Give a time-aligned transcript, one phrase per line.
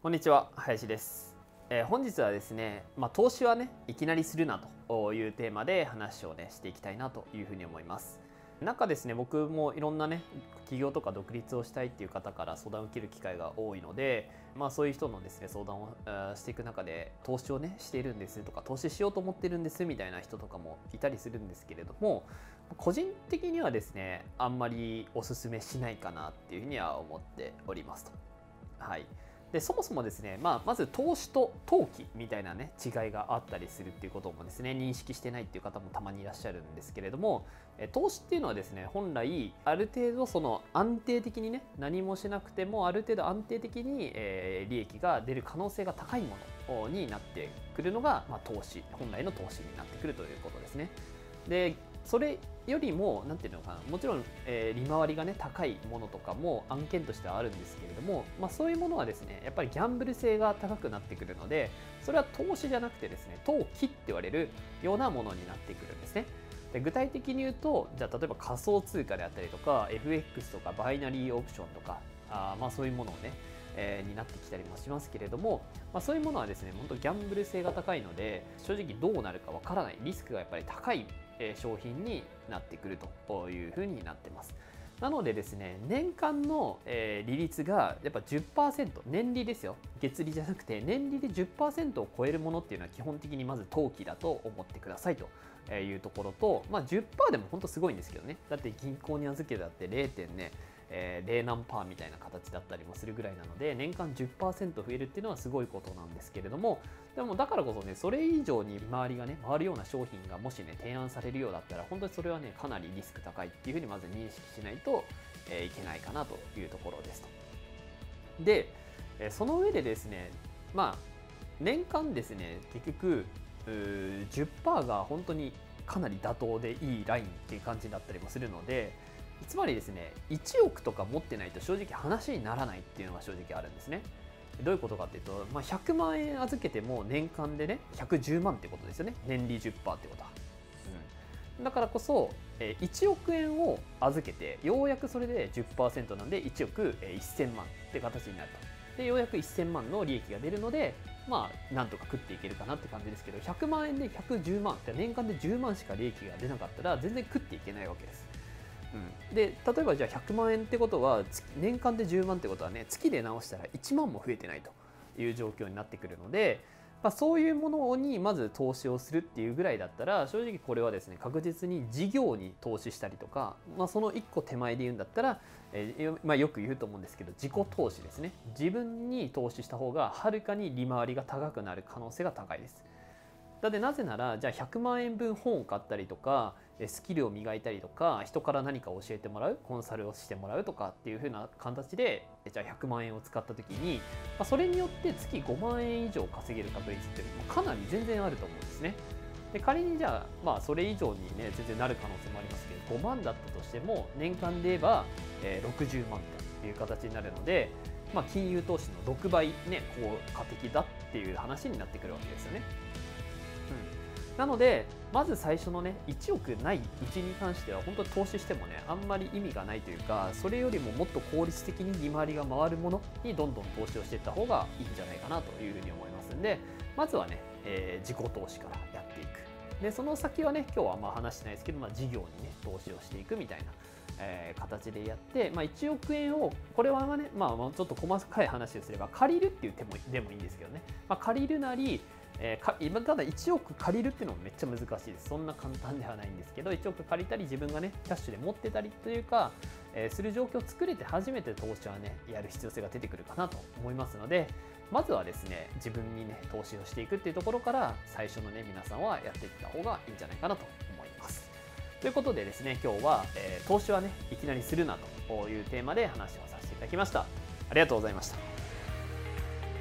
[0.00, 1.34] こんにちは林です、
[1.70, 8.20] えー本日はですね、まあ、投資はねいきなりするなというテーマで話をねしていきたいなというふうに思います。
[8.60, 10.22] 中ですね僕もいろんなね
[10.70, 15.96] 起業とか独立をしたいっていう方から相談を受ける機会が多いので、まあ、そういう人のですね相談を
[16.36, 22.24] していく中で投資をねしているんですとか投資しようと思ってるんですみたいな人とかもいたりするんですけれども
[22.76, 28.12] 個人的にはですねあんまりおすすめしないかなっていうふうには思っておりますと。
[28.78, 29.04] はい。
[29.52, 37.46] でそもそもですね、まあ、まず投資と投機みたいなね違いがあったりするっていうこともですね認識してないっていう方もたまにいらっしゃるんですけれども
[37.92, 46.36] 投資っていうのはですね本来ある程度その安定的にね何もしなくてもある程度安定的に、え利益が出る可能性が高いも
[46.68, 50.90] のになってくるのが、まあ、投資本来の投資になってくるということですね。
[51.48, 51.76] で
[52.08, 61.70] それよりも何ていうのかなもちろん、えー利回りがね高いものとかも案件としてはあるんですけれども、まあ、そういうものはですねやっぱりギャンブル性が高くなってくるので
[62.00, 64.48] それは投資じゃなくてですね投機って言われる
[64.82, 66.24] ようなものになってくるんですね。
[66.72, 71.98] で具体的に言うとじゃあ例えば仮想通貨であったりとか FX とかバイナリーオプションとか
[72.30, 73.32] あまあそういうものをね
[73.76, 81.06] えになってきたりもしますけれども、まあ、そういうものはですね本当ギャンブル性が高いので正直どうなるかわからないリスクがやっぱり高い、
[81.54, 84.54] 商品になってくるというふうになってます
[85.00, 95.28] なのでですね年間の、え利率がやっぱ10%年利ですよ月利じゃなくて年利で10%を超えるものっていうのは基本的にまず投機だと思ってくださいと
[95.72, 100.28] いうところと、まあ、10%でも本当すごいんですけどねだって銀行に預けたって 0.
[100.36, 100.50] ね
[100.90, 106.80] えー0何パーみたいな形だったりもするぐらいなので年間10%増えるっていうのはすごいことなんですけれども
[107.14, 115.04] でもだからこそねそれ以上に周りがね回るような商品がもしね提案されるようだったら本当にそれはねかなりリスク高いっていうふうにまず認識しないと、
[115.50, 117.28] えーいけないかなというところですと。
[118.44, 118.72] で、
[119.18, 120.30] えーその上でですね
[120.74, 120.98] まあ
[121.60, 123.24] 年間ですね結局
[123.66, 125.52] 10%が本当に
[125.84, 128.92] かなり妥当でいいラインっていう感じだったりもするので
[129.46, 134.02] つまりですね1億とか持ってないと正直話にならないっていうのが正直あるんですね。
[134.62, 139.14] どういうことかっていうと、まあ、100万円預けても年間でね110万ってことですよね。
[139.26, 140.30] 年利10%ってことは、
[141.58, 148.68] うん、だからこそ1億円を預けてようやくそれで10%なんで1億1000万って形になると。
[148.98, 150.92] でようやく1000万の利益が出るので
[151.28, 158.27] まあなんとか食っていけるかなって感じですけど100万円で110万って年間で10万しか利益が出なかったら全然食っていけないわけです。
[158.94, 161.22] うん、で例えばじゃあ100万円ってことは
[161.56, 164.70] 年間で10万ってことはね月で直したら1万も増えてないと
[165.20, 166.64] いう状況になってくるので、
[167.02, 175.40] まあ、そういうものにまず投資をするっていうぐらいだったら正直これはですね確実に事業に投資したりとか、まあ、その1個手前で言うんだったら、
[175.72, 182.82] えーまあ、よく言うと思うんですけど自己投資ですね自分に投資した方がはるかに利回りが高くなる可能性が高いです。
[183.60, 186.54] だってなぜならじゃあ100万円分本を買ったりとか
[186.86, 194.00] スキルを磨いたりとか人から何か教えてもらうコンサルをしてもらうとかっていう風な形でじゃあ100万円を使った時に、
[194.38, 198.94] ま、それによって月5万円以上稼げる確率っていうのもかなり全然あると思うんですね。
[199.52, 205.04] で仮にじゃあまあそれ以上にね全然なる可能性もありますけど5万だったとしても年間で言えば、
[205.42, 206.20] えー60万
[206.60, 207.70] という形になるので、
[208.12, 212.62] まあ、金融投資の6倍ね効果的だっていう話になってくるわけですよね。
[214.38, 226.58] なのでまず最初のね1億ないうちに関しては本当に投資してもねあんまり意味がないというかそれよりももっと効率的に利回りが回るものにどんどん投資をしていった方がいいんじゃないかなというふうに思いますんで
[226.96, 229.28] まずはね、えー自己投資からやっていく。
[229.82, 233.64] でその先はね今日はあんま話してないですけど、まあ、事業にね投資をしていくみたいな
[234.20, 242.00] えー形でやって、まあ、1億円をこれはね、まあ、まあちょっと細かい話をすれば借りるっていう手もでもいいんですけどね、まあ、借りるなり、
[242.40, 245.28] えーか今ただ1億借りるっていうのもめっちゃ難しいです。
[245.28, 249.50] そんな簡単ではないんですけど1億借りたり自分がねキャッシュで持ってたりというか、
[249.94, 254.46] えーする状況を作れて初めて投資はねやる必要性が出てくるかなと思いますので
[254.92, 260.64] まずはですね自分にね投資をしていくっていうところから最初のね皆さんはやっていった方がいいんじゃないかなと
[260.94, 261.48] 思います。
[262.00, 264.96] ということでですね今日は、えー投資はねいきなりするな
[265.28, 267.20] というテーマで話をさせていただきました。
[267.70, 268.57] ありがとうございました。